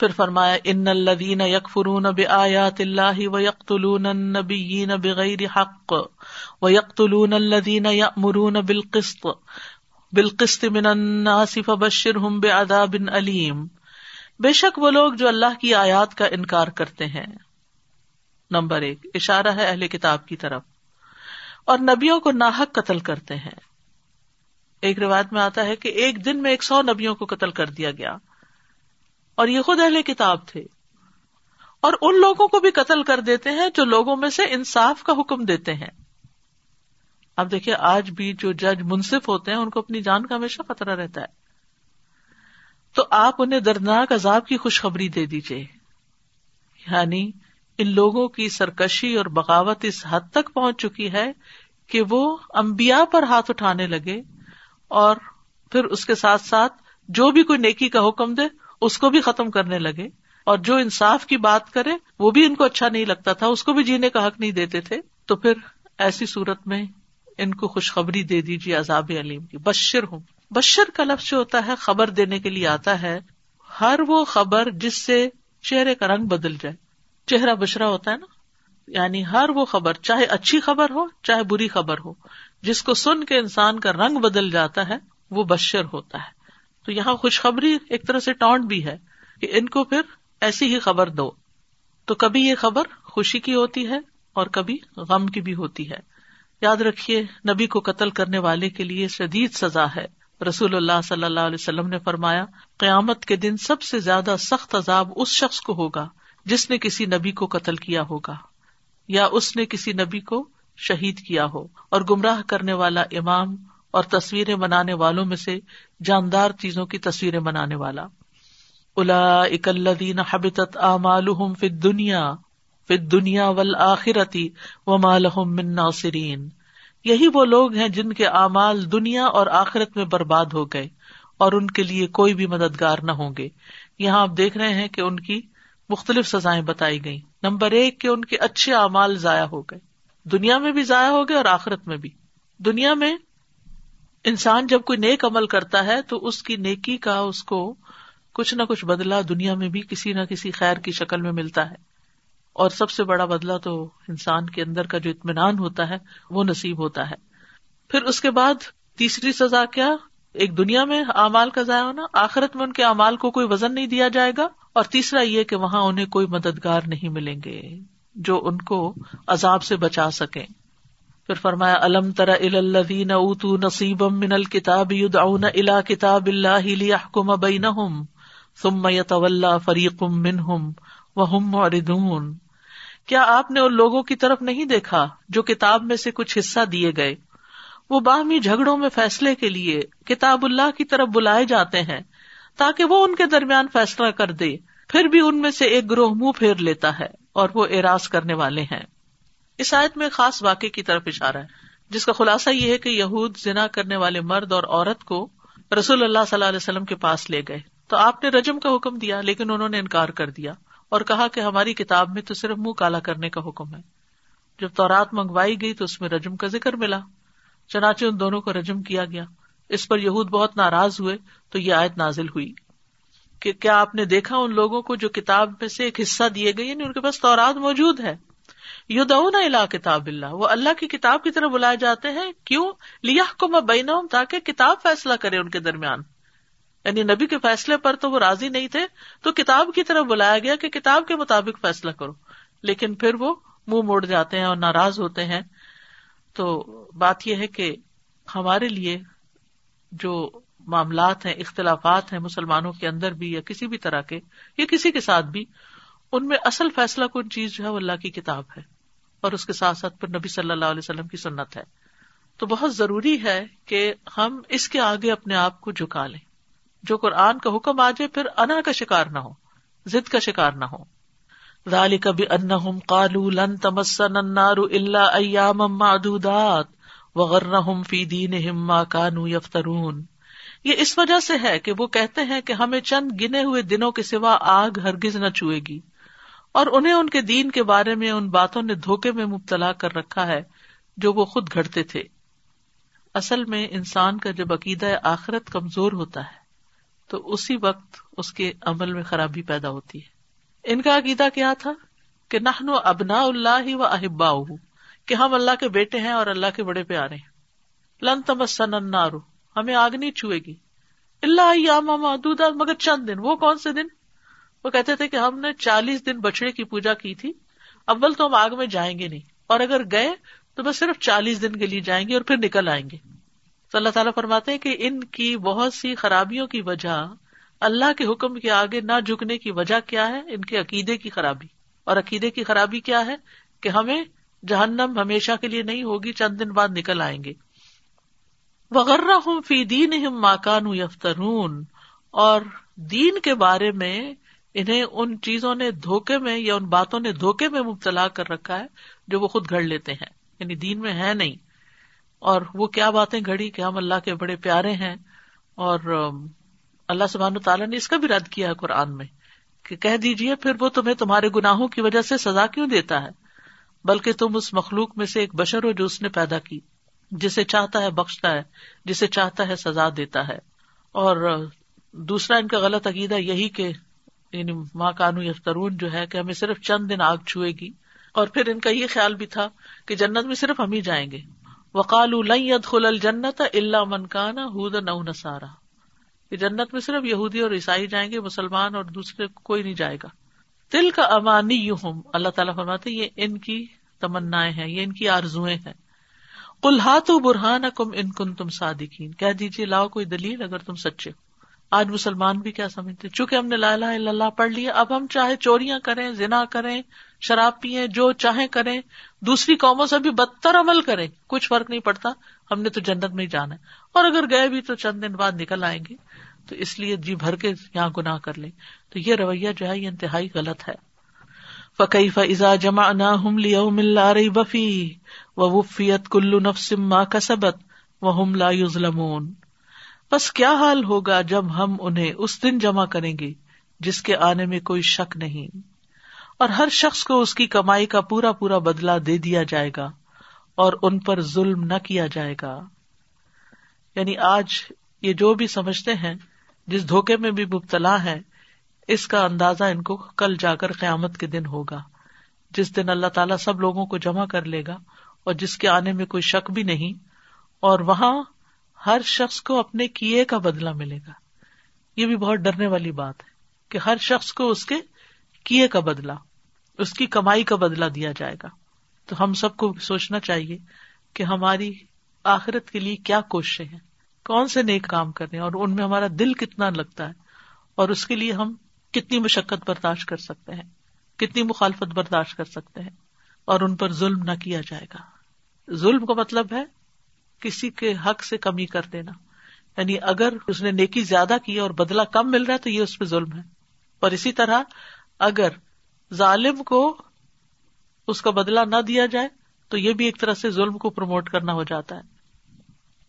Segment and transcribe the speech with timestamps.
[0.00, 5.92] پھر فرمایا، ان الدین یکفرون بآیات اللہ و یقتلون النبیین بغیر حق
[6.62, 9.26] و یقتلون الذین یأمرون بالقسط
[10.12, 13.66] بالقسط من الناس فبشرهم بعذاب علیم
[14.38, 17.26] بے شک وہ لوگ جو اللہ کی آیات کا انکار کرتے ہیں۔
[18.50, 20.62] نمبر ایک، اشارہ ہے اہل کتاب کی طرف۔
[21.64, 23.60] اور نبیوں کو ناحق قتل کرتے ہیں۔
[24.82, 27.66] ایک روایت میں آتا ہے کہ ایک دن میں ایک سو نبیوں کو قتل کر
[27.66, 28.16] دیا گیا۔
[29.40, 30.64] اور یہ خود اہل کتاب تھے۔
[31.80, 35.12] اور ان لوگوں کو بھی قتل کر دیتے ہیں جو لوگوں میں سے انصاف کا
[35.12, 35.90] حکم دیتے ہیں۔
[37.36, 40.62] اب دیکھیے، آج بھی جو جج منصف ہوتے ہیں، ان کو اپنی جان کا ہمیشہ
[40.68, 41.26] خطرہ رہتا ہے۔
[42.94, 45.66] تو آپ انہیں دردناک عذاب کی خوشخبری دے دیجیے
[46.92, 47.30] یعنی
[47.78, 51.32] ان لوگوں کی سرکشی اور بغاوت اس حد تک پہنچ چکی ہے
[51.86, 54.22] کہ وہ امبیا پر ہاتھ اٹھانے لگے
[54.88, 55.16] اور
[55.70, 56.72] پھر اس کے ساتھ ساتھ
[57.08, 58.42] جو بھی کوئی نیکی کا حکم دے
[58.80, 60.08] اس کو بھی ختم کرنے لگے
[60.44, 63.62] اور جو انصاف کی بات کرے وہ بھی ان کو اچھا نہیں لگتا تھا اس
[63.62, 65.52] کو بھی جینے کا حق نہیں دیتے تھے تو پھر
[65.98, 66.84] ایسی صورت میں
[67.38, 70.20] ان کو خوشخبری دے دیجیے عذاب علیم کی۔ بشر ہوں۔
[70.50, 73.20] بشر کا لفظ جو ہوتا ہے خبر دینے کے لیے آتا ہے،
[73.80, 75.28] ہر وہ خبر جس سے
[75.62, 76.76] چہرے کا رنگ بدل جائے۔
[77.26, 78.26] چہرہ بشرا ہوتا ہے نا۔
[78.88, 82.12] یعنی ہر وہ خبر، چاہے اچھی خبر ہو، چاہے بری خبر ہو،
[82.62, 84.96] جس کو سن کے انسان کا رنگ بدل جاتا ہے،
[85.30, 86.39] وہ بشر ہوتا ہے۔
[86.90, 88.98] تو یہاں خوشخبری ایک طرح سے ٹونٹ بھی ہے
[89.40, 90.00] کہ ان کو پھر
[90.40, 91.30] ایسی ہی خبر دو۔
[92.04, 93.98] تو کبھی یہ خبر خوشی کی ہوتی ہے
[94.32, 95.98] اور کبھی غم کی بھی ہوتی ہے۔
[96.60, 100.06] یاد رکھیے، نبی کو قتل کرنے والے کے لیے شدید سزا ہے۔
[100.44, 102.44] رسول اللہ صلی اللہ علیہ وسلم نے فرمایا،
[102.78, 106.08] قیامت کے دن سب سے زیادہ سخت عذاب اس شخص کو ہوگا
[106.44, 108.36] جس نے کسی نبی کو قتل کیا ہوگا،
[109.08, 113.56] یا اس نے کسی نبی کو شہید کیا ہو۔ اور گمراہ کرنے والا امام
[113.90, 115.58] اور تصویریں بنانے والوں میں سے
[116.04, 118.06] جاندار چیزوں کی تصویریں بنانے والا۔
[118.96, 122.34] الا اکلدین حبت اعمالحم فت دنیا
[122.88, 124.48] فت دنیا ول آخرتی
[124.86, 125.78] و مالحم من
[127.04, 130.88] یہی وہ لوگ ہیں جن کے اعمال دنیا اور آخرت میں برباد ہو گئے
[131.38, 133.48] اور ان کے لیے کوئی بھی مددگار نہ ہوں گے۔
[133.98, 135.40] یہاں آپ دیکھ رہے ہیں کہ ان کی
[135.88, 139.78] مختلف سزائیں بتائی گئی نمبر ایک، کہ ان کے اچھے اعمال ضائع ہو گئے۔
[140.24, 142.10] دنیا میں بھی ضائع ہو گئے اور آخرت میں بھی۔
[142.58, 143.16] دنیا میں
[144.24, 147.74] انسان جب کوئی نیک عمل کرتا ہے تو اس کی نیکی کا اس کو
[148.32, 151.70] کچھ نہ کچھ بدلا دنیا میں بھی کسی نہ کسی خیر کی شکل میں ملتا
[151.70, 151.74] ہے۔
[152.52, 155.96] اور سب سے بڑا بدلا تو انسان کے اندر کا جو اطمینان ہوتا ہے،
[156.30, 157.14] وہ نصیب ہوتا ہے۔
[157.88, 158.54] پھر اس کے بعد
[158.96, 159.88] تیسری سزا کیا؟
[160.32, 163.74] ایک دنیا میں امال کا ضائع ہونا۔ آخرت میں ان کے امال کو کوئی وزن
[163.74, 167.78] نہیں دیا جائے گا۔ اور تیسرا یہ کہ وہاں انہیں کوئی مددگار نہیں ملیں گے
[168.14, 168.94] جو ان کو
[169.26, 170.44] عذاب سے بچا سکے
[171.30, 178.02] پھر فرمایا، الم تر الدین اوتو نصیب من الکتاب یدعون الى کتاب اللہ لیحکم بینہم،
[178.62, 180.70] ثم یتولا فریق منہم
[181.16, 182.34] وہم معرضون.
[183.06, 186.64] کیا آپ نے ان لوگوں کی طرف نہیں دیکھا جو کتاب میں سے کچھ حصہ
[186.64, 187.14] دیے گئے؟
[187.90, 192.00] وہ باہمی جھگڑوں میں فیصلے کے لیے کتاب اللہ کی طرف بلائے جاتے ہیں
[192.56, 194.56] تاکہ وہ ان کے درمیان فیصلہ کر دے،
[194.88, 198.34] پھر بھی ان میں سے ایک گروہ منہ پھیر لیتا ہے اور وہ اراض کرنے
[198.34, 198.84] والے ہیں۔
[199.60, 201.46] اس آیت میں خاص واقع کی طرف اشارہ ہے،
[201.90, 205.28] جس کا خلاصہ یہ ہے کہ یہود زنا کرنے والے مرد اور عورت کو
[205.78, 208.76] رسول اللہ صلی اللہ علیہ وسلم کے پاس لے گئے۔ تو آپ نے رجم کا
[208.76, 210.52] حکم دیا، لیکن انہوں نے انکار کر دیا
[210.88, 213.80] اور کہا کہ ہماری کتاب میں تو صرف منہ کالا کرنے کا حکم ہے۔
[214.60, 217.00] جب تورات منگوائی گئی تو اس میں رجم کا ذکر ملا۔
[217.68, 219.24] چنانچہ ان دونوں کو رجم کیا گیا۔
[219.68, 221.16] اس پر یہود بہت ناراض ہوئے
[221.50, 222.52] تو یہ آیت نازل ہوئی۔
[223.40, 226.52] کہ کیا آپ نے دیکھا ان لوگوں کو جو کتاب میں سے ایک حصہ دیے
[226.58, 228.29] گئے یعنی ان کے پاس تورات موجود ہے؟
[228.90, 233.22] یو دلا کتاب اللہ، وہ اللہ کی کتاب کی طرف بلائے جاتے ہیں، کیوں؟ لیا
[233.38, 235.98] کو میں بینا ہوں تاکہ کتاب فیصلہ کرے ان کے درمیان۔
[236.84, 238.86] یعنی نبی کے فیصلے پر تو وہ راضی نہیں تھے،
[239.22, 242.12] تو کتاب کی طرف بلایا گیا کہ کتاب کے مطابق فیصلہ کرو۔
[242.62, 243.34] لیکن پھر وہ
[243.66, 245.40] منہ موڑ جاتے ہیں اور ناراض ہوتے ہیں۔
[246.34, 246.64] تو
[246.94, 247.76] بات یہ ہے کہ
[248.34, 248.98] ہمارے لیے
[249.92, 250.30] جو
[250.60, 254.20] معاملات ہیں، اختلافات ہیں مسلمانوں کے اندر بھی یا کسی بھی طرح کے،
[254.58, 255.44] یا کسی کے ساتھ بھی،
[256.12, 258.79] ان میں اصل فیصلہ کون چیز جو ہے، وہ اللہ کی کتاب ہے۔
[259.20, 261.62] اور اس کے ساتھ ساتھ پھر نبی صلی اللہ علیہ وسلم کی سنت ہے۔
[262.36, 266.30] تو بہت ضروری ہے کہ ہم اس کے آگے اپنے آپ کو جھکا لیں۔
[266.82, 269.30] جو قرآن کا حکم آ جائے پھر انا کا شکار نہ ہو،
[269.86, 270.84] ضد کا شکار نہ ہو۔
[271.68, 276.66] ذالی کبھی ان کالو لن تمسن انار اللہ ایام معدودات
[277.14, 280.04] وغرہم فی دین ما کانو یفترون۔
[280.64, 283.92] یہ اس وجہ سے ہے کہ وہ کہتے ہیں کہ ہمیں چند گنے ہوئے دنوں
[283.92, 285.80] کے سوا آگ ہرگز نہ چوئے گی۔
[286.52, 289.96] اور انہیں ان کے دین کے بارے میں ان باتوں نے دھوکے میں مبتلا کر
[289.96, 290.42] رکھا ہے
[290.96, 292.02] جو وہ خود گھڑتے تھے۔
[293.14, 296.40] اصل میں انسان کا جب عقیدہ آخرت کمزور ہوتا ہے،
[297.08, 300.08] تو اسی وقت اس کے عمل میں خرابی پیدا ہوتی ہے۔
[300.64, 301.72] ان کا عقیدہ کیا تھا؟
[302.28, 304.32] کہ نہ ابنا اللہ و احبا
[305.06, 307.30] کہ ہم اللہ کے بیٹے ہیں اور اللہ کے بڑے پیارے ہیں۔
[308.02, 309.10] لن تمسن النار،
[309.56, 310.54] ہمیں آگ نہیں چھوئے گی۔
[311.22, 313.99] اللہ یا مگر چند دن۔ وہ کون سے دن؟
[314.64, 317.32] وہ کہتے تھے کہ ہم نے چالیس دن بچڑے کی پوجا کی تھی،
[317.86, 320.10] اول تو ہم آگ میں جائیں گے نہیں، اور اگر گئے
[320.54, 322.96] تو بس صرف چالیس دن کے لیے جائیں گے اور پھر نکل آئیں گے۔
[323.72, 327.14] تو اللہ تعالیٰ فرماتے ہیں کہ ان کی بہت سی خرابیوں کی وجہ
[327.60, 331.10] اللہ کے حکم کے آگے نہ جھکنے کی وجہ کیا ہے؟ ان کے عقیدے کی
[331.10, 331.46] خرابی۔
[331.84, 333.16] اور عقیدے کی خرابی کیا ہے؟
[333.60, 334.04] کہ ہمیں
[334.48, 337.32] جہنم ہمیشہ کے لیے نہیں ہوگی، چند دن بعد نکل آئیں گے۔
[338.70, 341.64] وغیرہ ہوں فی دین ماکان یفترون
[342.10, 342.40] اور
[342.76, 344.14] دین کے بارے میں
[344.54, 348.58] انہیں ان چیزوں نے دھوکے میں یا ان باتوں نے دھوکے میں مبتلا کر رکھا
[348.58, 348.66] ہے
[349.08, 351.36] جو وہ خود گھڑ لیتے ہیں۔ یعنی دین میں ہے نہیں۔
[352.18, 354.96] اور وہ کیا باتیں گھڑی کہ ہم اللہ کے بڑے پیارے ہیں
[355.54, 356.10] اور
[356.88, 359.06] اللہ سبحان تعالیٰ نے اس کا بھی رد کیا ہے قرآن میں
[359.62, 363.08] کہ کہہ دیجیے پھر وہ تمہیں تمہارے گناہوں کی وجہ سے سزا کیوں دیتا ہے؟
[363.84, 366.60] بلکہ تم اس مخلوق میں سے ایک بشر ہو جو اس نے پیدا کی،
[367.10, 368.42] جسے چاہتا ہے بخشتا ہے،
[368.84, 370.38] جسے چاہتا ہے سزا دیتا ہے۔
[370.92, 371.46] اور
[371.92, 373.72] دوسرا ان کا غلط عقیدہ یہی کہ
[374.32, 377.68] یعنی ماں کانو یفترون جو ہے کہ ہمیں صرف چند دن آگ چھوئے گی۔
[378.12, 379.48] اور پھر ان کا یہ خیال بھی تھا
[379.86, 381.18] کہ جنت میں صرف ہم ہی جائیں گے۔
[381.74, 382.28] وقال
[382.64, 385.46] خل الجنت اللہ منکانا ہُود نو نسارا
[386.30, 389.96] یہ جنت میں صرف یہودی اور عیسائی جائیں گے، مسلمان اور دوسرے کوئی نہیں جائے
[390.02, 390.08] گا۔
[390.72, 393.66] دل کا امانی ہوں اللہ تعالیٰ فرماتے یہ ان کی
[394.00, 395.74] تمنا ہیں، یہ ان کی آرزویں ہیں۔
[396.62, 396.78] کل
[397.24, 401.29] برہان کم ان کن تم صادقین۔ کہہ دیجیے لاؤ کوئی دلیل اگر تم سچے ہو۔
[401.70, 404.96] آج مسلمان بھی کیا سمجھتے چونکہ ہم نے لا الہ الا اللہ پڑھ لیا، اب
[404.96, 406.82] ہم چاہے چوریاں کریں، زنا کریں،
[407.20, 408.80] شراب پیئیں جو چاہیں کریں،
[409.20, 412.08] دوسری قوموں سے بھی بدتر عمل کریں، کچھ فرق نہیں پڑتا،
[412.50, 413.60] ہم نے تو جنت میں ہی جانا ہے۔
[413.92, 415.94] اور اگر گئے بھی تو چند دن بعد نکل آئیں گے۔
[416.48, 418.50] تو اس لیے جی بھر کے یہاں گناہ کر لیں۔
[418.90, 420.90] تو یہ رویہ جو ہے، یہ انتہائی غلط ہے۔
[421.78, 424.94] فقی فضا جمع نہ ہم لیا رہی بفی
[425.36, 427.56] وفیت کلو نفسم کا سبت
[428.02, 429.34] وہ ہم لا یوزلمون
[430.12, 433.32] بس کیا حال ہوگا جب ہم انہیں اس دن جمع کریں گے
[433.80, 435.56] جس کے آنے میں کوئی شک نہیں؟
[436.38, 439.90] اور ہر شخص کو اس کی کمائی کا پورا پورا بدلا دے دیا جائے گا
[440.54, 442.60] اور ان پر ظلم نہ کیا جائے گا۔
[443.96, 444.46] یعنی آج
[445.02, 446.14] یہ جو بھی سمجھتے ہیں،
[446.66, 448.20] جس دھوکے میں بھی مبتلا ہے
[448.88, 451.82] اس کا اندازہ ان کو کل جا کر قیامت کے دن ہوگا،
[452.50, 454.76] جس دن اللہ تعالیٰ سب لوگوں کو جمع کر لے گا
[455.24, 457.04] اور جس کے آنے میں کوئی شک بھی نہیں،
[457.60, 458.22] اور وہاں
[458.80, 461.12] ہر شخص کو اپنے کیے کا بدلا ملے گا۔
[461.96, 463.28] یہ بھی بہت ڈرنے والی بات ہے
[463.70, 464.74] کہ ہر شخص کو اس کے
[465.46, 466.14] کیے کا بدلا
[466.78, 468.48] اس کی کمائی کا بدلا دیا جائے گا۔
[469.08, 470.56] تو ہم سب کو سوچنا چاہیے
[471.14, 471.72] کہ ہماری
[472.24, 473.78] آخرت کے لیے کیا کوششیں ہیں،
[474.26, 477.12] کون سے نیک کام کرنے اور ان میں ہمارا دل کتنا لگتا ہے،
[477.74, 478.54] اور اس کے لیے ہم
[478.94, 480.68] کتنی مشقت برداشت کر سکتے ہیں،
[481.18, 482.96] کتنی مخالفت برداشت کر سکتے ہیں،
[483.44, 485.02] اور ان پر ظلم نہ کیا جائے گا۔
[485.68, 486.64] ظلم کا مطلب ہے
[487.40, 489.12] کسی کے حق سے کمی کر دینا۔
[489.76, 492.82] یعنی اگر اس نے نیکی زیادہ کی اور بدلا کم مل رہا ہے تو یہ
[492.82, 493.42] اس پہ ظلم ہے۔
[494.00, 494.62] اور اسی طرح
[495.18, 495.48] اگر
[496.14, 496.96] ظالم کو
[498.08, 499.28] اس کا بدلا نہ دیا جائے
[499.68, 502.00] تو یہ بھی ایک طرح سے ظلم کو پروموٹ کرنا ہو جاتا ہے۔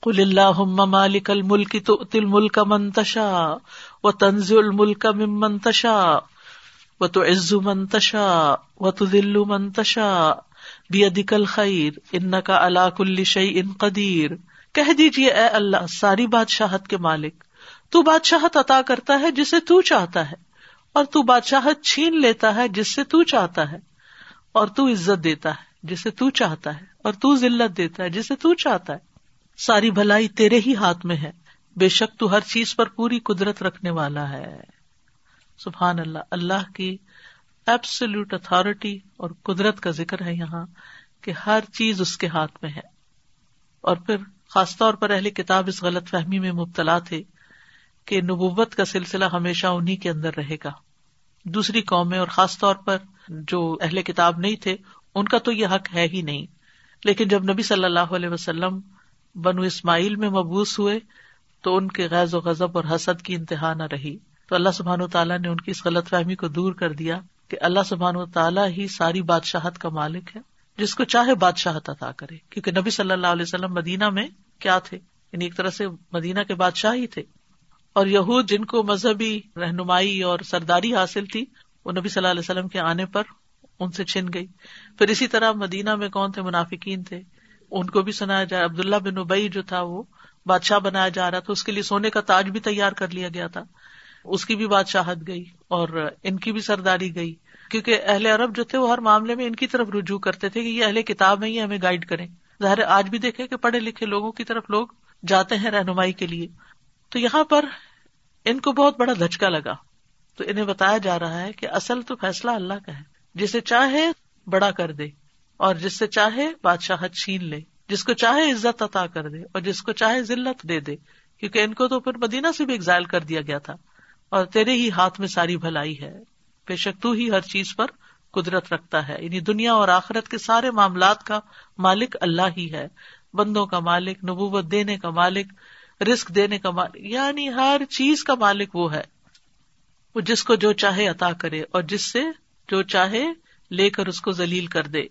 [0.03, 3.57] کل اللہ مالک الملک تو تل ملک منتشا
[4.03, 6.19] و تنز الملک منتشا
[6.99, 10.33] و تو عز منتشا و تو دلو منتشا
[10.91, 14.31] بھی خیر ان کا اللہ کل شعی ان قدیر۔
[14.75, 17.43] کہہ دیجیے اے اللہ، ساری بادشاہت کے مالک،
[17.89, 20.35] تو بادشاہت عطا کرتا ہے جسے تو چاہتا ہے،
[20.95, 23.79] اور تو بادشاہت چھین لیتا ہے جس سے تو چاہتا ہے،
[24.51, 28.35] اور تو عزت دیتا ہے جسے تو چاہتا ہے، اور تو ذلت دیتا ہے جسے
[28.35, 29.09] تو چاہتا ہے۔
[29.59, 31.31] ساری بھلائی تیرے ہی ہاتھ میں ہے،
[31.75, 34.59] بے شک تو ہر چیز پر پوری قدرت رکھنے والا ہے۔
[35.59, 36.95] سبحان اللہ اللہ کی
[37.67, 40.65] ایبسلوٹ اتارٹی اور قدرت کا ذکر ہے یہاں
[41.21, 43.01] کہ ہر چیز اس کے ہاتھ میں ہے۔
[43.81, 44.15] اور پھر
[44.49, 47.23] خاص طور پر اہل کتاب اس غلط فہمی میں مبتلا تھے
[48.05, 50.71] کہ نبوت کا سلسلہ ہمیشہ انہیں کے اندر رہے گا۔
[51.45, 52.97] دوسری قومیں اور خاص طور پر
[53.29, 54.75] جو اہل کتاب نہیں تھے،
[55.15, 56.45] ان کا تو یہ حق ہے ہی نہیں۔
[57.05, 58.79] لیکن جب نبی صلی اللہ علیہ وسلم
[59.35, 60.99] بنو اسماعیل میں مبوس ہوئے،
[61.61, 65.01] تو ان کے غیر و غضب اور حسد کی انتہا نہ رہی۔ تو اللہ سبحان
[65.01, 67.19] و تعالیٰ نے ان کی اس غلط فہمی کو دور کر دیا۔
[67.51, 70.41] کہ اللہ سبحان و تعالیٰ ہی ساری بادشاہت کا مالک ہے،
[70.77, 74.27] جس کو چاہے بادشاہت عطا کرے۔ کیونکہ نبی صلی اللہ علیہ وسلم مدینہ میں
[74.59, 74.97] کیا تھے؟
[75.31, 77.23] یعنی ایک طرح سے مدینہ کے بادشاہ ہی تھے۔
[77.93, 81.45] اور یہود جن کو مذہبی رہنمائی اور سرداری حاصل تھی،
[81.85, 83.23] وہ نبی صلی اللہ علیہ وسلم کے آنے پر
[83.79, 84.47] ان سے چھن گئی۔
[84.97, 87.21] پھر اسی طرح مدینہ میں کون تھے؟ منافقین تھے۔
[87.71, 90.03] ان کو بھی سنایا جائے، عبداللہ بن ابئی جو تھا، وہ
[90.45, 93.27] بادشاہ بنایا جا رہا تھا۔ اس کے لیے سونے کا تاج بھی تیار کر لیا
[93.33, 93.61] گیا تھا۔
[94.23, 97.35] اس کی بھی بادشاہت گئی اور ان کی بھی سرداری گئی
[97.71, 100.63] کیونکہ اہل عرب جو تھے وہ ہر معاملے میں ان کی طرف رجوع کرتے تھے
[100.63, 102.27] کہ یہ اہل کتاب ہے یہ ہمیں گائڈ کریں۔
[102.61, 104.87] ظاہر آج بھی دیکھے کہ پڑھے لکھے لوگوں کی طرف لوگ
[105.27, 106.47] جاتے ہیں رہنمائی کے لیے۔
[107.09, 107.65] تو یہاں پر
[108.45, 109.75] ان کو بہت بڑا دھچکا لگا۔
[110.37, 113.03] تو انہیں بتایا جا رہا ہے کہ اصل تو فیصلہ اللہ کا ہے۔
[113.35, 114.11] جسے چاہے
[114.47, 115.07] بڑا کر دے
[115.57, 117.59] اور جس سے چاہے بادشاہت چھین لے۔
[117.89, 120.95] جس کو چاہے عزت عطا کر دے اور جس کو چاہے ذلت دے دے۔
[121.39, 123.73] کیونکہ ان کو تو پھر مدینہ سے بھی ایگزائل کر دیا گیا تھا۔
[124.31, 126.19] اور تیرے ہی ہاتھ میں ساری بھلائی ہے۔
[126.67, 127.85] بے شک تو ہی ہر چیز پر
[128.31, 131.39] قدرت رکھتا ہے۔ یعنی دنیا اور آخرت کے سارے معاملات کا
[131.77, 132.87] مالک اللہ ہی ہے۔
[133.33, 135.53] بندوں کا مالک، نبوت دینے کا مالک
[136.13, 139.03] رسک دینے کا مالک یعنی ہر چیز کا مالک وہ ہے۔
[140.15, 142.23] وہ جس کو جو چاہے عطا کرے اور جس سے
[142.67, 143.25] جو چاہے
[143.71, 145.03] لے کر اس کو ذلیل کر دے۔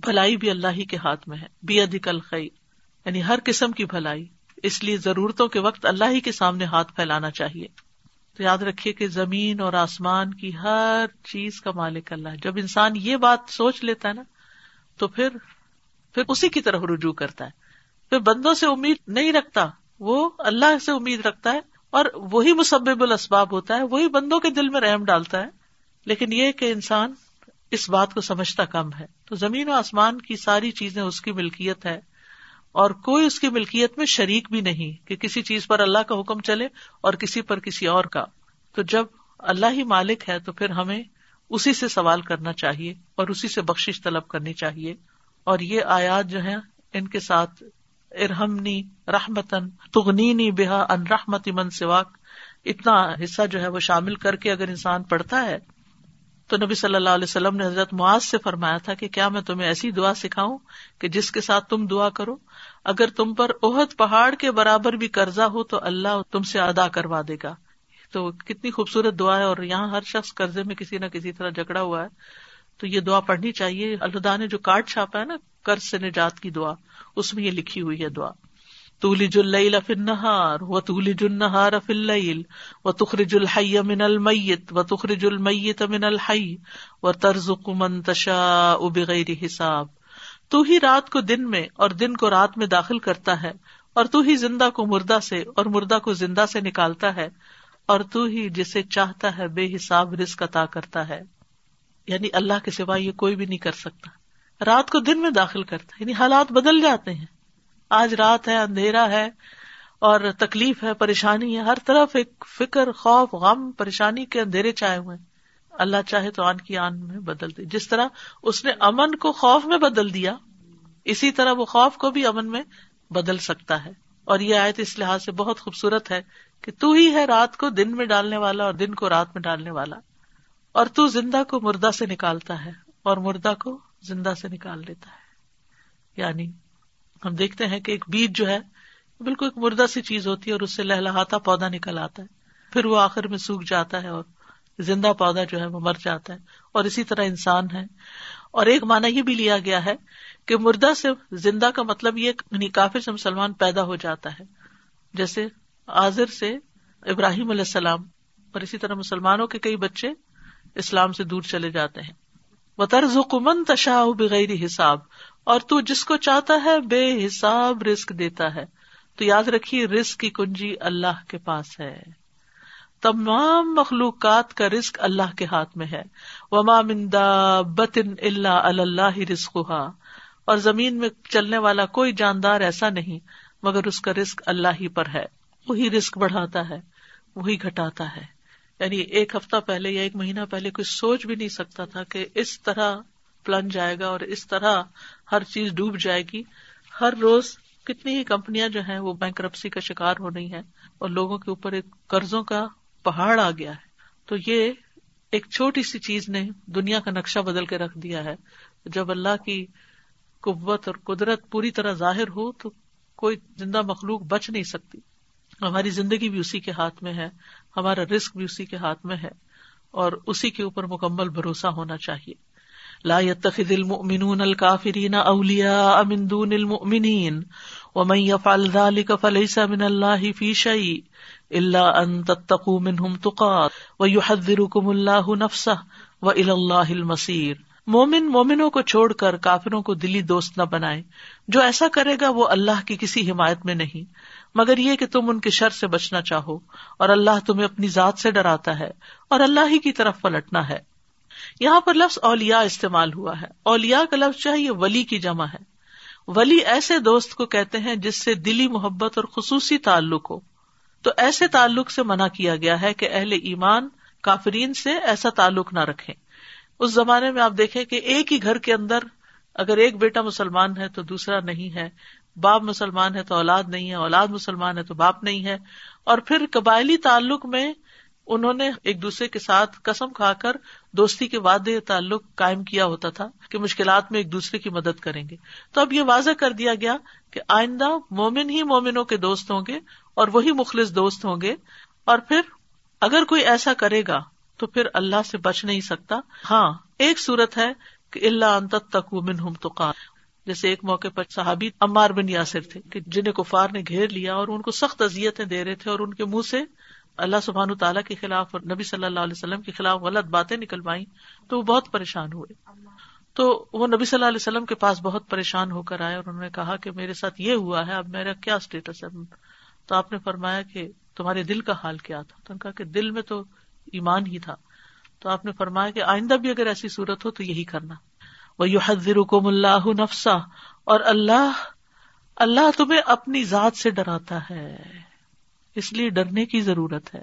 [0.00, 2.44] بھلائی بھی اللہ ہی کے ہاتھ میں ہے۔ بی ادیکل خی
[3.04, 4.26] یعنی ہر قسم کی بھلائی۔
[4.62, 7.93] اس لیے ضرورتوں کے وقت اللہ ہی کے سامنے ہاتھ پھیلانا چاہیے۔
[8.36, 12.54] تو یاد رکھیے کہ زمین اور آسمان کی ہر چیز کا مالک اللہ ہے۔ جب
[12.56, 14.22] انسان یہ بات سوچ لیتا ہے نا،
[14.98, 15.28] تو پھر
[16.14, 17.50] پھر اسی کی طرف رجوع کرتا ہے۔
[18.10, 21.60] پھر بندوں سے امید نہیں رکھتا، وہ اللہ سے امید رکھتا ہے
[21.90, 25.46] اور وہی مسبب الاسباب ہوتا ہے، وہی بندوں کے دل میں رحم ڈالتا ہے۔
[26.06, 27.12] لیکن یہ کہ انسان
[27.70, 31.32] اس بات کو سمجھتا کم ہے۔ تو زمین و آسمان کی ساری چیزیں، اس کی
[31.32, 32.00] ملکیت ہے۔
[32.74, 36.20] اور کوئی اس کی ملکیت میں شریک بھی نہیں کہ کسی چیز پر اللہ کا
[36.20, 36.64] حکم چلے
[37.00, 38.24] اور کسی پر کسی اور کا۔
[38.74, 39.06] تو جب
[39.38, 41.02] اللہ ہی مالک ہے تو پھر ہمیں
[41.50, 44.94] اسی سے سوال کرنا چاہیے اور اسی سے بخش طلب کرنی چاہیے۔
[45.44, 46.54] اور یہ آیات جو ہے
[46.92, 47.62] ان کے ساتھ
[48.10, 52.16] ارحمنی رحمتن تغنی بحا ان رحمت من سواک۔
[52.64, 55.58] اتنا حصہ جو ہے وہ شامل کر کے اگر انسان پڑھتا ہے
[56.48, 59.40] تو نبی صلی اللہ علیہ وسلم نے حضرت معاذ سے فرمایا تھا کہ کیا میں
[59.40, 60.58] تمہیں ایسی دعا سکھاؤں
[60.98, 62.36] کہ جس کے ساتھ تم دعا کرو
[62.84, 66.88] اگر تم پر اہد پہاڑ کے برابر بھی قرضہ ہو تو اللہ تم سے ادا
[66.88, 67.54] کروا دے گا۔
[68.12, 71.50] تو کتنی خوبصورت دعا ہے اور یہاں ہر شخص قرضے میں کسی نہ کسی طرح
[71.50, 72.08] جھگڑا ہوا ہے۔
[72.78, 76.40] تو یہ دعا پڑھنی چاہیے۔ اللہ نے جو کارڈ چھاپا ہے نا، قرض سے نجات
[76.40, 76.72] کی دعا،
[77.16, 78.30] اس میں یہ لکھی ہوئی ہے دعا۔
[79.00, 82.42] تولج اللیل فی النہار و تولج النہار فی اللیل
[82.84, 86.56] و تخرج الحی من المیت و تخرج المیت من الحی
[87.02, 89.86] و ترزق من تشاء بغیر حساب۔
[90.48, 93.52] تو ہی رات کو دن میں اور دن کو رات میں داخل کرتا ہے
[93.94, 97.28] اور تو ہی زندہ کو مردہ سے اور مردہ کو زندہ سے نکالتا ہے
[97.86, 101.22] اور تو ہی جسے چاہتا ہے بے حساب رزق عطا کرتا ہے۔
[102.06, 104.10] یعنی اللہ کے سوا یہ کوئی بھی نہیں کر سکتا۔
[104.64, 107.26] رات کو دن میں داخل کرتا ہے یعنی حالات بدل جاتے ہیں۔
[107.90, 109.28] آج رات ہے، اندھیرا ہے
[109.98, 114.98] اور تکلیف ہے، پریشانی ہے، ہر طرف ایک فکر، خوف، غم، پریشانی کے اندھیرے چائے
[114.98, 115.33] ہوئے
[115.78, 118.06] اللہ چاہے تو آن کی آن میں بدل دے۔ جس طرح
[118.42, 120.36] اس نے امن کو خوف میں بدل دیا،
[121.04, 122.62] اسی طرح وہ خوف کو بھی امن میں
[123.10, 123.90] بدل سکتا ہے۔
[124.24, 126.22] اور یہ آیت اس لحاظ سے بہت خوبصورت ہے
[126.62, 129.42] کہ تو ہی ہے رات کو دن میں ڈالنے والا اور دن کو رات میں
[129.42, 129.96] ڈالنے والا۔
[130.72, 132.70] اور تو زندہ کو مردہ سے نکالتا ہے
[133.02, 135.24] اور مردہ کو زندہ سے نکال لیتا ہے۔
[136.22, 136.52] یعنی
[137.24, 138.58] ہم دیکھتے ہیں کہ ایک بیج جو ہے،
[139.20, 142.28] بالکل ایک مردہ سی چیز ہوتی ہے اور اس سے لہلاتا پودا نکل آتا ہے۔
[142.72, 144.24] پھر وہ آخر میں سوکھ جاتا ہے اور
[144.78, 146.38] زندہ پودا جو ہے وہ مر جاتا ہے
[146.72, 147.82] اور اسی طرح انسان ہے۔
[148.50, 149.94] اور ایک مانا یہ بھی لیا گیا ہے
[150.46, 154.44] کہ مردہ سے زندہ کا مطلب یہ یعنی کافر سے مسلمان پیدا ہو جاتا ہے۔
[155.14, 155.46] جیسے
[155.86, 156.56] آزر سے
[157.02, 158.02] ابراہیم علیہ السلام
[158.52, 160.08] اور اسی طرح مسلمانوں کے کئی بچے
[160.74, 162.14] اسلام سے دور چلے جاتے ہیں۔
[162.78, 164.98] وہ طرز حکومن تشا بغیر حساب۔
[165.44, 168.64] اور تو جس کو چاہتا ہے بے حساب رسک دیتا ہے۔
[169.16, 172.02] تو یاد رکھیے رسک کی کنجی اللہ کے پاس ہے۔
[173.04, 176.02] تمام مخلوقات کا رسک اللہ کے ہاتھ میں ہے۔
[176.50, 183.18] وما مندا بتن اللہ اللہ رسک اور زمین میں چلنے والا کوئی جاندار ایسا نہیں،
[183.62, 185.24] مگر اس کا رسک اللہ ہی پر ہے۔
[185.68, 186.80] وہی رسک بڑھاتا ہے،
[187.36, 188.24] وہی گھٹاتا ہے۔
[188.80, 192.26] یعنی ایک ہفتہ پہلے یا ایک مہینہ پہلے کوئی سوچ بھی نہیں سکتا تھا کہ
[192.34, 192.96] اس طرح
[193.44, 194.82] پلن جائے گا اور اس طرح
[195.32, 196.42] ہر چیز ڈوب جائے گی۔
[197.00, 200.62] ہر روز کتنی ہی کمپنیاں جو ہیں وہ بینک رپسی کا شکار ہو رہی ہیں
[200.98, 202.66] اور لوگوں کے اوپر ایک قرضوں کا
[203.04, 203.94] پہاڑ آ گیا ہے۔
[204.26, 204.72] تو یہ
[205.32, 208.34] ایک چھوٹی سی چیز نے دنیا کا نقشہ بدل کے رکھ دیا ہے۔
[208.84, 209.66] جب اللہ کی
[210.40, 212.70] قوت اور قدرت پوری طرح ظاہر ہو تو
[213.16, 214.98] کوئی زندہ مخلوق بچ نہیں سکتی۔
[215.62, 217.28] ہماری زندگی بھی اسی کے ہاتھ میں ہے،
[217.76, 219.30] ہمارا رسک بھی اسی کے ہاتھ میں ہے
[219.90, 222.34] اور اسی کے اوپر مکمل بھروسہ ہونا چاہیے۔
[223.04, 227.42] لا يتخذ المؤمنون الكافرين اولياء من دون المؤمنين
[227.94, 231.00] ومن يفعل ذلك فليس من الله في شيء۔
[231.50, 235.74] الا ان تتقوا منهم تقات ويحذركم الله نفسه
[236.22, 237.54] والى الله المصير۔
[237.86, 241.02] مومن مومنوں کو چھوڑ کر کافروں کو دلی دوست نہ بنائے۔
[241.48, 244.12] جو ایسا کرے گا وہ اللہ کی کسی حمایت میں نہیں۔
[244.54, 246.58] مگر یہ کہ تم ان کے شر سے بچنا چاہو
[246.98, 248.90] اور اللہ تمہیں اپنی ذات سے ڈراتا ہے
[249.28, 250.78] اور اللہ ہی کی طرف پلٹنا ہے۔
[251.60, 255.74] یہاں پر لفظ اولیا استعمال ہوا ہے۔ اولیا کا لفظ چاہیے ولی کی جمع ہے۔
[256.26, 260.53] ولی ایسے دوست کو کہتے ہیں جس سے دلی محبت اور خصوصی تعلق ہو۔
[261.04, 263.88] تو ایسے تعلق سے منع کیا گیا ہے کہ اہل ایمان
[264.22, 266.14] کافرین سے ایسا تعلق نہ رکھے
[266.78, 268.98] اس زمانے میں آپ دیکھیں کہ ایک ہی گھر کے اندر
[269.54, 271.90] اگر ایک بیٹا مسلمان ہے تو دوسرا نہیں ہے،
[272.36, 275.56] باپ مسلمان ہے تو اولاد نہیں ہے، اولاد مسلمان ہے تو باپ نہیں ہے۔
[276.04, 277.72] اور پھر قبائلی تعلق میں
[278.26, 280.56] انہوں نے ایک دوسرے کے ساتھ قسم کھا کر
[280.92, 285.00] دوستی کے وعدے تعلق قائم کیا ہوتا تھا کہ مشکلات میں ایک دوسرے کی مدد
[285.00, 285.36] کریں گے۔
[285.72, 286.96] تو اب یہ واضح کر دیا گیا
[287.30, 289.78] کہ آئندہ مومن ہی مومنوں کے دوست ہوں گے
[290.14, 291.54] اور وہی مخلص دوست ہوں گے۔
[292.04, 292.40] اور پھر
[293.00, 294.18] اگر کوئی ایسا کرے گا
[294.56, 296.16] تو پھر اللہ سے بچ نہیں سکتا۔
[296.50, 297.72] ہاں ایک صورت ہے
[298.10, 299.68] کہ اللہ انت تک ہم تو
[300.46, 304.34] جیسے ایک موقع پر صحابی امار بن یاسر تھے کہ جنہیں کفار نے گھیر لیا
[304.34, 306.60] اور ان کو سخت اذیتیں دے رہے تھے اور ان کے منہ سے
[307.16, 310.56] اللہ سبحان تعالیٰ کے خلاف اور نبی صلی اللہ علیہ وسلم کے خلاف غلط باتیں
[310.56, 311.04] نکل پائیں
[311.48, 312.54] تو وہ بہت پریشان ہوئے۔
[313.34, 316.24] تو وہ نبی صلی اللہ علیہ وسلم کے پاس بہت پریشان ہو کر آئے اور
[316.26, 319.08] انہوں نے کہا کہ میرے ساتھ یہ ہوا ہے، اب میرا کیا اسٹیٹس ہے؟
[319.86, 323.10] تو آپ نے فرمایا کہ تمہارے دل کا حال کیا تھا؟ تو کہا کہ دل
[323.10, 323.40] میں تو
[323.92, 324.54] ایمان ہی تھا۔
[325.18, 327.94] تو آپ نے فرمایا کہ آئندہ بھی اگر ایسی صورت ہو تو یہی کرنا۔
[328.58, 330.36] وہ یو حضر اللہ نفسا
[330.84, 331.52] اور اللہ
[332.36, 335.03] اللہ تمہیں اپنی ذات سے ڈراتا ہے۔
[335.74, 337.22] اس لیے ڈرنے کی ضرورت ہے۔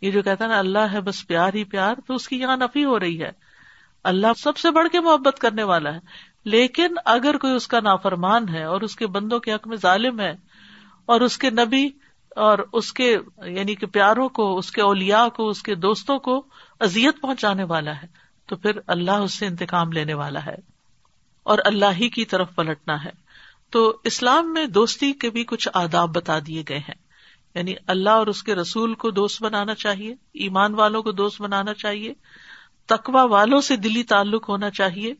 [0.00, 2.84] یہ جو کہتا نا، اللہ ہے بس پیار ہی پیار، تو اس کی یہاں نفی
[2.84, 3.30] ہو رہی ہے۔
[4.04, 6.00] اللہ سب سے بڑھ کے محبت کرنے والا ہے۔
[6.44, 10.20] لیکن اگر کوئی اس کا نافرمان ہے اور اس کے بندوں کے حق میں ظالم
[10.20, 10.32] ہے
[11.06, 11.88] اور اس کے نبی
[12.36, 16.46] اور اس کے یعنی کہ پیاروں کو، اس کے اولیا کو، اس کے دوستوں کو
[16.80, 18.06] ازیت پہنچانے والا ہے،
[18.46, 20.54] تو پھر اللہ اس سے انتقام لینے والا ہے۔
[21.42, 23.10] اور اللہ ہی کی طرف پلٹنا ہے۔
[23.70, 27.07] تو اسلام میں دوستی کے بھی کچھ آداب بتا دیے گئے ہیں۔
[27.54, 31.74] یعنی اللہ اور اس کے رسول کو دوست بنانا چاہیے، ایمان والوں کو دوست بنانا
[31.74, 32.12] چاہیے
[32.88, 35.12] تقوا والوں سے دلی تعلق ہونا چاہیے،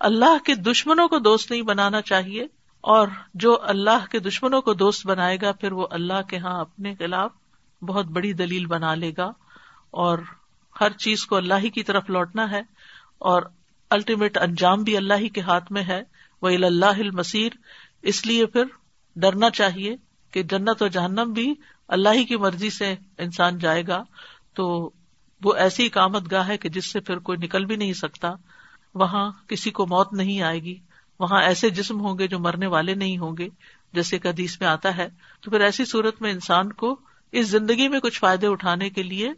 [0.00, 2.46] اللہ کے دشمنوں کو دوست نہیں بنانا چاہیے،
[2.84, 6.94] اور جو اللہ کے دشمنوں کو دوست بنائے گا، پھر وہ اللہ کے ہاں اپنے
[6.98, 7.30] خلاف
[7.82, 9.30] بہت بڑی دلیل بنا لے گا،
[9.90, 10.18] اور
[10.76, 12.62] ہر چیز کو اللہ ہی کی طرف لوٹنا ہے،
[13.20, 13.42] اور
[13.90, 16.02] الٹیمیٹ انجام بھی اللہ ہی کے ہاتھ میں ہے
[16.42, 17.52] وہ اللہ مسیر
[18.02, 18.64] اس لیے پھر
[19.16, 19.94] ڈرنا چاہیے
[20.30, 21.54] کہ جنت اور جہنم بھی
[21.88, 24.04] اللہ ہی کی مرضی سے انسان جائے گا،
[24.54, 24.90] تو
[25.42, 28.32] وہ ایسی کامت گاہ ہے کہ جس سے پھر کوئی نکل بھی نہیں سکتا،
[28.94, 30.78] وہاں کسی کو موت نہیں آئے گی،
[31.20, 33.48] وہاں ایسے جسم ہوں گے جو مرنے والے نہیں ہوں گے،
[33.92, 35.08] جیسے حدیث میں آتا ہے۔
[35.40, 37.00] تو پھر ایسی صورت میں انسان کو
[37.32, 39.30] اس زندگی میں کچھ فائدے اٹھانے کے لیے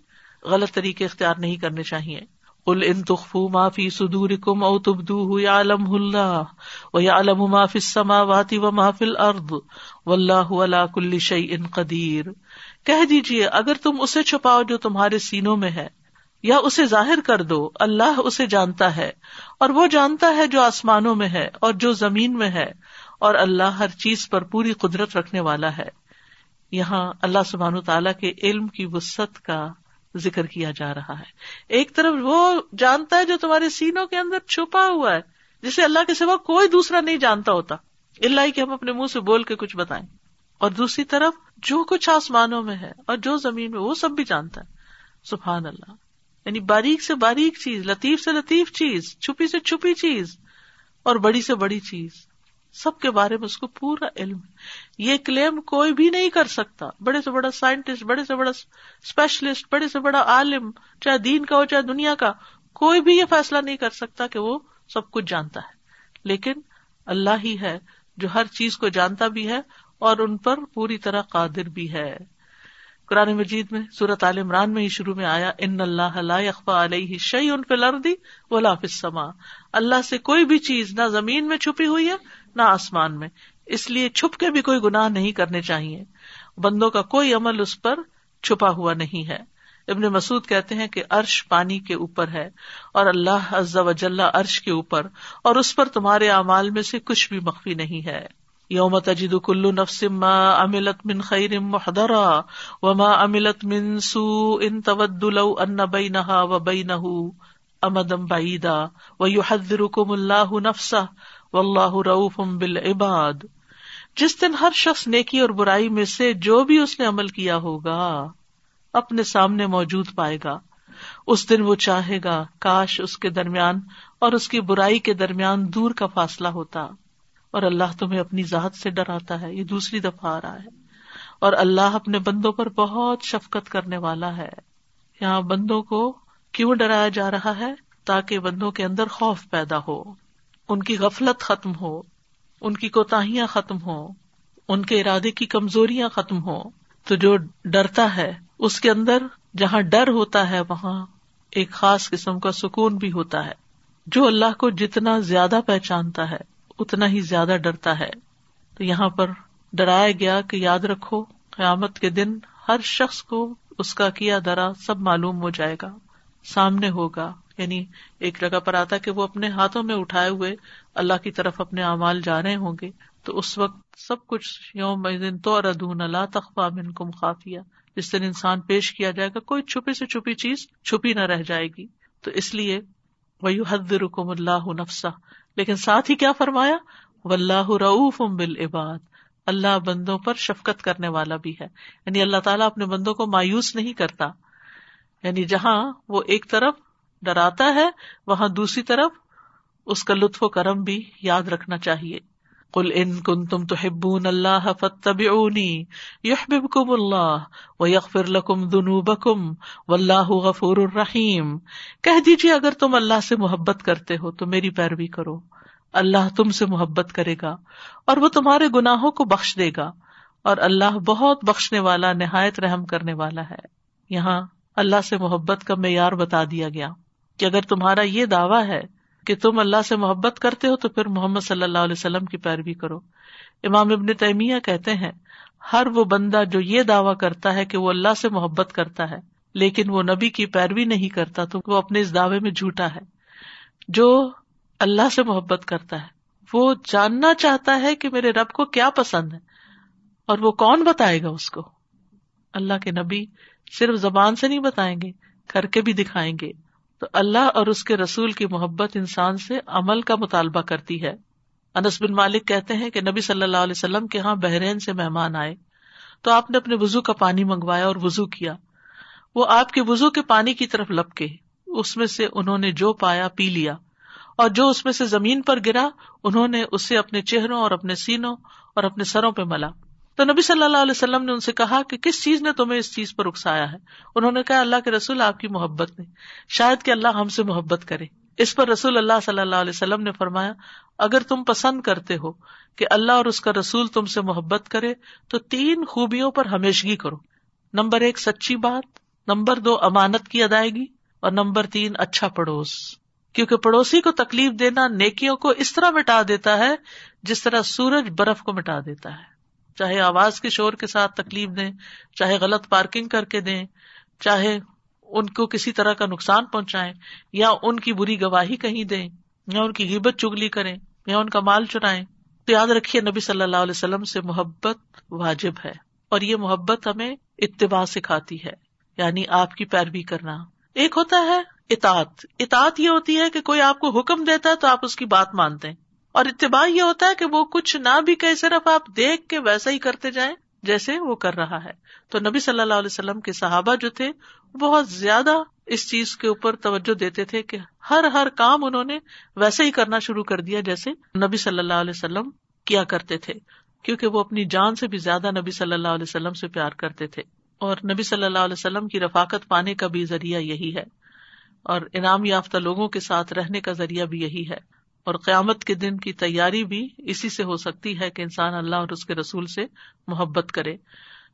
[0.42, 2.20] غلط طریقے اختیار نہیں کرنے چاہیے۔
[2.66, 6.42] کل ان تخفو معافی سدور کم او تبدو یا علم اللہ
[6.94, 9.52] و یا علم معافی سما واتی و محفل ارد
[10.06, 10.52] و اللہ
[12.84, 15.88] کہہ دیجیے اگر تم اسے چھپاؤ جو تمہارے سینوں میں ہے،
[16.42, 19.10] یا اسے ظاہر کر دو، اللہ اسے جانتا ہے،
[19.60, 22.66] اور وہ جانتا ہے جو آسمانوں میں ہے اور جو زمین میں ہے،
[23.18, 25.88] اور اللہ ہر چیز پر پوری قدرت رکھنے والا ہے۔
[26.72, 29.68] یہاں اللہ سبحان تعالیٰ کے علم کی وسط کا
[30.16, 31.24] ذکر کیا جا رہا ہے۔
[31.68, 35.20] ایک طرف وہ جانتا ہے جو تمہارے سینوں کے اندر چھپا ہوا ہے،
[35.62, 37.74] جسے اللہ کے سوا کوئی دوسرا نہیں جانتا ہوتا۔
[38.22, 40.06] اللہ ہی کہ ہم اپنے منہ سے بول کے کچھ بتائیں۔
[40.58, 44.24] اور دوسری طرف جو کچھ آسمانوں میں ہے اور جو زمین میں، وہ سب بھی
[44.24, 44.66] جانتا ہے۔
[45.24, 45.92] سبحان اللہ۔
[46.46, 50.36] یعنی باریک سے باریک چیز، لطیف سے لطیف چیز، چھپی سے چھپی چیز
[51.02, 52.10] اور بڑی سے بڑی چیز۔
[52.72, 54.38] سب کے بارے میں اس کو پورا علم
[54.98, 58.50] یہ کلیم کوئی بھی نہیں کر سکتا۔ بڑے سے بڑا سائنٹسٹ، بڑے سے بڑا
[59.02, 62.32] اسپیشلسٹ بڑے سے بڑا عالم، چاہے دین کا ہو، چاہے دنیا کا،
[62.72, 64.58] کوئی بھی یہ فیصلہ نہیں کر سکتا کہ وہ
[64.88, 65.74] سب کچھ جانتا ہے۔
[66.24, 66.52] لیکن
[67.06, 67.78] اللہ ہی ہے
[68.16, 69.60] جو ہر چیز کو جانتا بھی ہے
[69.98, 72.16] اور ان پر پوری طرح قادر بھی ہے۔
[73.12, 77.18] قرآن مجید میں سورت عال عمران میں ہی شروع میں آیا ان اللہ اخبا علیہ
[77.18, 78.14] شعی ان پہ لردی
[78.50, 79.24] وہ لافما
[79.72, 82.14] اللہ سے کوئی بھی چیز نہ زمین میں چھپی ہوئی ہے،
[82.56, 83.28] نہ آسمان میں۔
[83.66, 86.04] اس لیے چھپ کے بھی کوئی گناہ نہیں کرنے چاہیے۔
[86.56, 87.94] بندوں کا کوئی عمل اس پر
[88.42, 89.38] چھپا ہوا نہیں ہے۔
[89.88, 92.50] ابن مسعد کہتے ہیں کہ عرش پانی کے اوپر ہے
[92.94, 95.06] اور اللہ عز و جل عرش کے اوپر،
[95.44, 98.26] اور اس پر تمہارے اعمال میں سے کچھ بھی مخفی نہیں ہے۔
[98.70, 102.40] یوم تجد کلو نفس ما املت من خیر محدرا
[102.82, 107.00] و ما املت من سو ان تود لو ان بینہا و بینہ
[107.82, 108.84] امدم بعیدا
[109.20, 111.06] و یحذرکم اللہ نفسہ
[111.52, 113.44] اللہ رعف بال عباد
[114.16, 117.56] جس دن ہر شخص نیکی اور برائی میں سے جو بھی اس نے عمل کیا
[117.56, 118.28] ہوگا،
[118.92, 120.58] اپنے سامنے موجود پائے گا.
[121.26, 123.80] اس دن وہ چاہے گا، کاش اس کے درمیان
[124.18, 126.88] اور اس کی برائی کے درمیان دور کا فاصلہ ہوتا۔
[127.52, 130.82] اور اللہ تمہیں اپنی ذات سے ڈراتا ہے، یہ دوسری دفعہ آ رہا ہے۔
[131.38, 134.48] اور اللہ اپنے بندوں پر بہت شفقت کرنے والا ہے۔
[135.20, 136.16] یہاں بندوں کو
[136.52, 140.02] کیوں ڈرایا جا رہا ہے؟ تاکہ بندوں کے اندر خوف پیدا ہو،
[140.68, 142.02] ان کی غفلت ختم ہو،
[142.60, 144.08] ان کی کوتاہیاں ختم ہو
[144.68, 146.62] ان کے ارادے کی کمزوریاں ختم ہو
[147.04, 149.22] تو جو ڈرتا ہے، اس کے اندر
[149.56, 151.06] جہاں ڈر ہوتا ہے، وہاں
[151.50, 153.52] ایک خاص قسم کا سکون بھی ہوتا ہے،
[154.06, 156.51] جو اللہ کو جتنا زیادہ پہچانتا ہے۔
[156.82, 158.10] اتنا ہی زیادہ ڈرتا ہے۔
[158.74, 159.30] تو یہاں پر
[159.72, 164.74] ڈرایا گیا کہ یاد رکھو، قیامت کے دن ہر شخص کو اس کا کیا درا
[164.74, 165.96] سب معلوم ہو جائے گا۔
[166.44, 167.84] سامنے ہوگا۔ یعنی
[168.18, 170.56] ایک جگہ پر آتا کہ وہ اپنے ہاتھوں میں اٹھائے ہوئے
[170.94, 172.90] اللہ کی طرف اپنے اعمال جا رہے ہوں گے۔
[173.24, 177.60] تو اس وقت سب کچھ یوم دن تو ردون اللہ تخوا من کم خافیہ۔
[177.96, 181.42] جس دن انسان پیش کیا جائے گا، کوئی چھپی سے چھپی چیز چھپی نہ رہ
[181.42, 181.86] جائے گی۔
[182.22, 182.80] تو اس لیے
[183.42, 185.08] وہ حد رکم اللہ نفسا
[185.56, 186.76] لیکن ساتھ ہی کیا فرمایا؟
[187.24, 188.98] و اللہ رعف ام عباد
[189.46, 191.66] اللہ بندوں پر شفقت کرنے والا بھی ہے۔
[192.06, 194.26] یعنی اللہ تعالیٰ اپنے بندوں کو مایوس نہیں کرتا۔
[195.22, 196.74] یعنی جہاں وہ ایک طرف
[197.22, 197.90] ڈراتا ہے،
[198.26, 199.12] وہاں دوسری طرف
[199.86, 202.31] اس کا لطف و کرم بھی یاد رکھنا چاہیے۔
[202.72, 205.20] کل ان کن تم تو ہبون اللہ فتب
[206.24, 207.38] یحب کم اللہ
[207.80, 209.52] و یغفر لکم ذنوبکم
[209.86, 211.58] واللہ غفور الرحیم
[212.02, 215.40] کہہ دیجیے اگر تم اللہ سے محبت کرتے ہو تو میری پیروی کرو۔
[215.92, 217.56] اللہ تم سے محبت کرے گا
[218.04, 219.92] اور وہ تمہارے گناہوں کو بخش دے گا
[220.42, 224.40] اور اللہ بہت بخشنے والا، نہایت رحم کرنے والا ہے۔ یہاں
[224.76, 226.88] اللہ سے محبت کا معیار بتا دیا گیا
[227.36, 228.82] کہ اگر تمہارا یہ دعویٰ ہے
[229.26, 232.36] کہ تم اللہ سے محبت کرتے ہو تو پھر محمد صلی اللہ علیہ وسلم کی
[232.36, 232.98] پیروی کرو۔
[233.64, 235.10] امام ابن تیمیہ کہتے ہیں،
[235.72, 239.18] ہر وہ بندہ جو یہ دعوی کرتا ہے کہ وہ اللہ سے محبت کرتا ہے،
[239.54, 243.00] لیکن وہ نبی کی پیروی نہیں کرتا تو وہ اپنے اس دعوے میں جھوٹا ہے۔
[243.88, 244.08] جو
[244.80, 246.06] اللہ سے محبت کرتا ہے،
[246.52, 249.38] وہ جاننا چاہتا ہے کہ میرے رب کو کیا پسند ہے،
[250.28, 251.68] اور وہ کون بتائے گا اس کو؟
[252.54, 253.24] اللہ کے نبی
[253.72, 255.10] صرف زبان سے نہیں بتائیں گے
[255.50, 256.50] کر کے بھی دکھائیں گے۔
[257.02, 261.14] تو اللہ اور اس کے رسول کی محبت انسان سے عمل کا مطالبہ کرتی ہے۔
[261.74, 264.92] انس بن مالک کہتے ہیں کہ نبی صلی اللہ علیہ وسلم کے یہاں بحرین سے
[264.92, 265.54] مہمان آئے۔
[266.22, 268.54] تو آپ نے اپنے وزو کا پانی منگوایا اور وزو کیا۔
[269.34, 271.26] وہ آپ کے وزو کے پانی کی طرف لپکے۔
[271.66, 273.76] اس میں سے انہوں نے جو پایا پی لیا۔
[274.36, 275.88] اور جو اس میں سے زمین پر گرا،
[276.24, 278.36] انہوں نے اسے اپنے چہروں اور اپنے سینوں
[278.74, 279.68] اور اپنے سروں پہ ملا۔
[280.14, 282.78] تو نبی صلی اللہ علیہ وسلم نے ان سے کہا کہ کس چیز نے تمہیں
[282.78, 283.76] اس چیز پر اکسایا ہے؟
[284.14, 286.04] انہوں نے کہا اللہ کے رسول آپ کی محبت نے
[286.48, 288.04] شاید کہ اللہ ہم سے محبت کرے۔
[288.36, 290.52] اس پر رسول اللہ صلی اللہ علیہ وسلم نے فرمایا،
[290.98, 292.32] اگر تم پسند کرتے ہو
[292.76, 294.94] کہ اللہ اور اس کا رسول تم سے محبت کرے،
[295.28, 297.16] تو تین خوبیوں پر ہمیشگی کرو۔
[297.72, 300.86] نمبر ایک، سچی بات۔ نمبر دو، امانت کی ادائیگی۔
[301.20, 302.74] اور نمبر تین اچھا پڑوس۔
[303.32, 306.74] کیونکہ پڑوسی کو تکلیف دینا نیکیوں کو اس طرح مٹا دیتا ہے،
[307.22, 309.31] جس طرح سورج برف کو مٹا دیتا ہے۔
[309.76, 311.70] چاہے آواز کے شور کے ساتھ تکلیف دیں،
[312.14, 313.64] چاہے غلط پارکنگ کر کے دیں،
[314.20, 314.58] چاہے
[315.02, 316.92] ان کو کسی طرح کا نقصان پہنچائیں،
[317.32, 319.08] یا ان کی بری گواہی کہیں دیں،
[319.48, 322.04] یا ان کی غیبت چگلی کریں، یا ان کا مال چرائیں۔
[322.48, 325.72] تو یاد رکھیے نبی صلی اللہ علیہ وسلم سے محبت واجب ہے،
[326.08, 328.54] اور یہ محبت ہمیں اتباع سکھاتی ہے
[328.98, 330.36] یعنی آپ کی پیروی کرنا۔
[330.74, 334.56] ایک ہوتا ہے اطاعت۔ اطاعت یہ ہوتی ہے کہ کوئی آپ کو حکم دیتا ہے
[334.56, 335.74] تو آپ اس کی بات مانتے ہیں۔
[336.12, 339.38] اور اتباع یہ ہوتا ہے کہ وہ کچھ نہ بھی کہ صرف آپ دیکھ کے
[339.38, 341.70] ویسا ہی کرتے جائیں جیسے وہ کر رہا ہے۔
[342.08, 344.12] تو نبی صلی اللہ علیہ وسلم کے صحابہ جو تھے،
[344.58, 345.34] بہت زیادہ
[345.66, 347.58] اس چیز کے اوپر توجہ دیتے تھے کہ
[347.90, 348.98] ہر ہر کام انہوں نے
[349.36, 352.30] ویسے ہی کرنا شروع کر دیا جیسے نبی صلی اللہ علیہ وسلم
[352.64, 353.34] کیا کرتے تھے۔
[353.82, 357.06] کیونکہ وہ اپنی جان سے بھی زیادہ نبی صلی اللہ علیہ وسلم سے پیار کرتے
[357.06, 357.22] تھے۔
[357.58, 360.84] اور نبی صلی اللہ علیہ وسلم کی رفاقت پانے کا بھی ذریعہ یہی ہے۔
[361.62, 365.74] اور انعام یافتہ لوگوں کے ساتھ رہنے کا ذریعہ بھی یہی ہے۔ اور قیامت کے
[365.74, 369.14] دن کی تیاری بھی اسی سے ہو سکتی ہے کہ انسان اللہ اور اس کے
[369.14, 369.64] رسول سے
[370.06, 370.76] محبت کرے،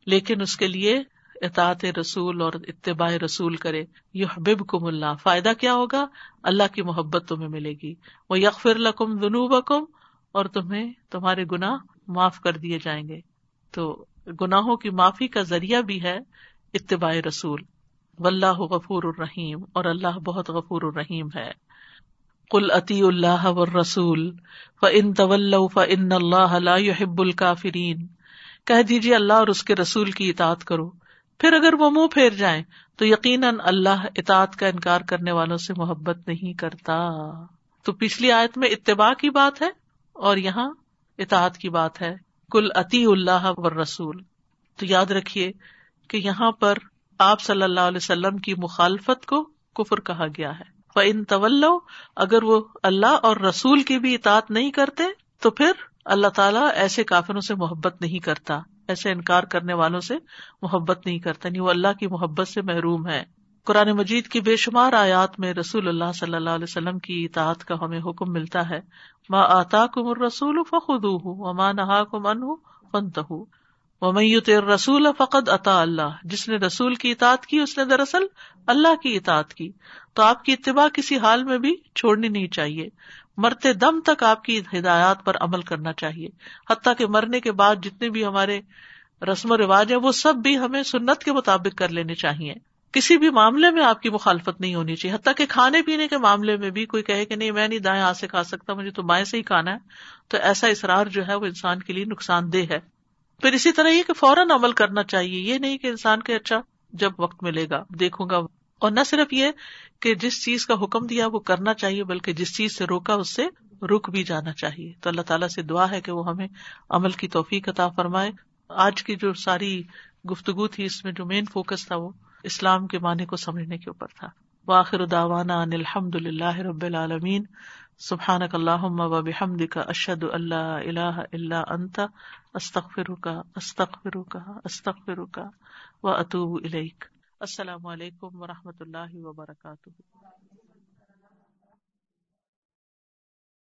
[0.07, 1.03] لیکن اس کے لیے
[1.43, 6.07] اطاط رسول اور اتباع رسول کرے۔ یہ حبیب کم اللہ۔ فائدہ کیا ہوگا؟
[6.43, 7.95] اللہ کی محبت تمہیں ملے گی۔
[8.31, 9.73] وہ یکفر لکم جنوب
[10.33, 11.77] اور تمہیں تمہارے گناہ
[12.07, 13.21] معاف کر دیے جائیں گے۔
[13.71, 14.05] تو
[14.41, 16.19] گناہوں کی معافی کا ذریعہ بھی ہے
[16.75, 17.63] اتباع رسول۔
[18.19, 21.68] و اللہ غفور الرحیم اور اللہ بہت غفور الرحیم ہے۔
[22.51, 24.33] کل عطی اللہ و رسول
[24.83, 28.07] و ان طول ف ان اللہ يحب الکافرین
[28.65, 30.91] کہہ دیجیے اللہ اور اس کے رسول کی اطاعت کرو۔
[31.39, 32.63] پھر اگر وہ منہ پھیر جائیں
[32.97, 37.11] تو یقیناً اللہ اطاعت کا انکار کرنے والوں سے محبت نہیں کرتا۔
[37.85, 39.69] تو پچھلی آیت میں اتباع کی بات ہے
[40.13, 40.71] اور یہاں
[41.19, 42.17] اطاعت کی بات ہے۔
[42.51, 44.23] کل عطی اللہ و رسول
[44.77, 45.53] تو یاد رکھیے
[46.09, 46.75] کہ یہاں پر
[47.19, 49.43] آپ صلی اللہ علیہ وسلم کی مخالفت کو
[49.75, 51.65] کفر کہا گیا ہے۔ ان طول
[52.17, 55.03] اگر وہ اللہ اور رسول کی بھی اطاعت نہیں کرتے،
[55.41, 55.73] تو پھر
[56.05, 60.15] اللہ تعالیٰ ایسے کافروں سے محبت نہیں کرتا، ایسے انکار کرنے والوں سے
[60.63, 63.25] محبت نہیں کرتا نہیں وہ اللہ کی محبت سے محروم ہے۔
[63.65, 67.65] قرآن مجید کی بے شمار آیات میں رسول اللہ صلی اللہ علیہ وسلم کی اطاعت
[67.65, 68.81] کا ہمیں حکم ملتا ہے
[69.31, 72.41] ماں آتا کم رسول فخد ہوں ماں نہا کم ان
[72.93, 73.45] فنت ہوں
[74.03, 78.23] میت رسول فقد عطا اللہ جس نے رسول کی اطاعت کی، اس نے دراصل
[78.67, 79.73] اللہ کی اطاعت کی۔
[80.15, 82.89] تو آپ کی اتباع کسی حال میں بھی چھوڑنی نہیں چاہیے۔
[83.37, 86.29] مرتے دم تک آپ کی ہدایات پر عمل کرنا چاہیے۔
[86.71, 88.61] حتیٰ کہ مرنے کے بعد جتنے بھی ہمارے
[89.33, 92.55] رسم و رواج ہیں، وہ سب بھی ہمیں سنت کے مطابق کر لینے چاہیے۔
[92.93, 96.19] کسی بھی معاملے میں آپ کی مخالفت نہیں ہونی چاہیے۔ حتیٰ کہ کھانے پینے کے
[96.19, 98.91] معاملے میں بھی کوئی کہے کہ نہیں، میں نہیں دائیں ہاتھ سے کھا سکتا، مجھے
[98.91, 99.79] تو بائیں سے ہی کھانا ہے۔
[100.29, 102.98] تو ایسا اصرار جو ہے، وہ انسان کے لیے نقصان دہ ہے۔
[103.42, 106.61] پھر اسی طرح یہ کہ فوراً عمل کرنا چاہیے، یہ نہیں کہ انسان کے اچھا
[106.92, 108.37] جب وقت ملے گا، دیکھوں گا
[108.79, 109.46] اور نہ صرف یہ
[110.01, 113.29] کہ جس چیز کا حکم دیا وہ کرنا چاہیے، بلکہ جس چیز سے روکا اس
[113.29, 113.46] سے
[113.87, 116.48] رک بھی جانا چاہیے۔ تو اللہ تعالیٰ سے دعا ہے کہ وہ ہمیں
[116.90, 118.31] عمل کی توفیق عطا فرمائے۔
[118.68, 119.83] آج کی جو ساری
[120.31, 122.11] گفتگو تھی، اس میں جو مین فوکس تھا وہ
[122.42, 124.29] اسلام کے معنی کو سمجھنے کے اوپر تھا۔
[124.66, 127.44] واخر داوانا الحمد للہ رب العالمین۔
[127.99, 132.01] سبحان اللہ و بحمد کا اشد اللہ اللہ اللہ انت
[132.55, 135.51] استخ کا استخر کا استخر کا
[136.03, 136.61] و اطوب
[137.41, 139.91] السلام علیکم و رحمۃ اللہ وبرکاتہ۔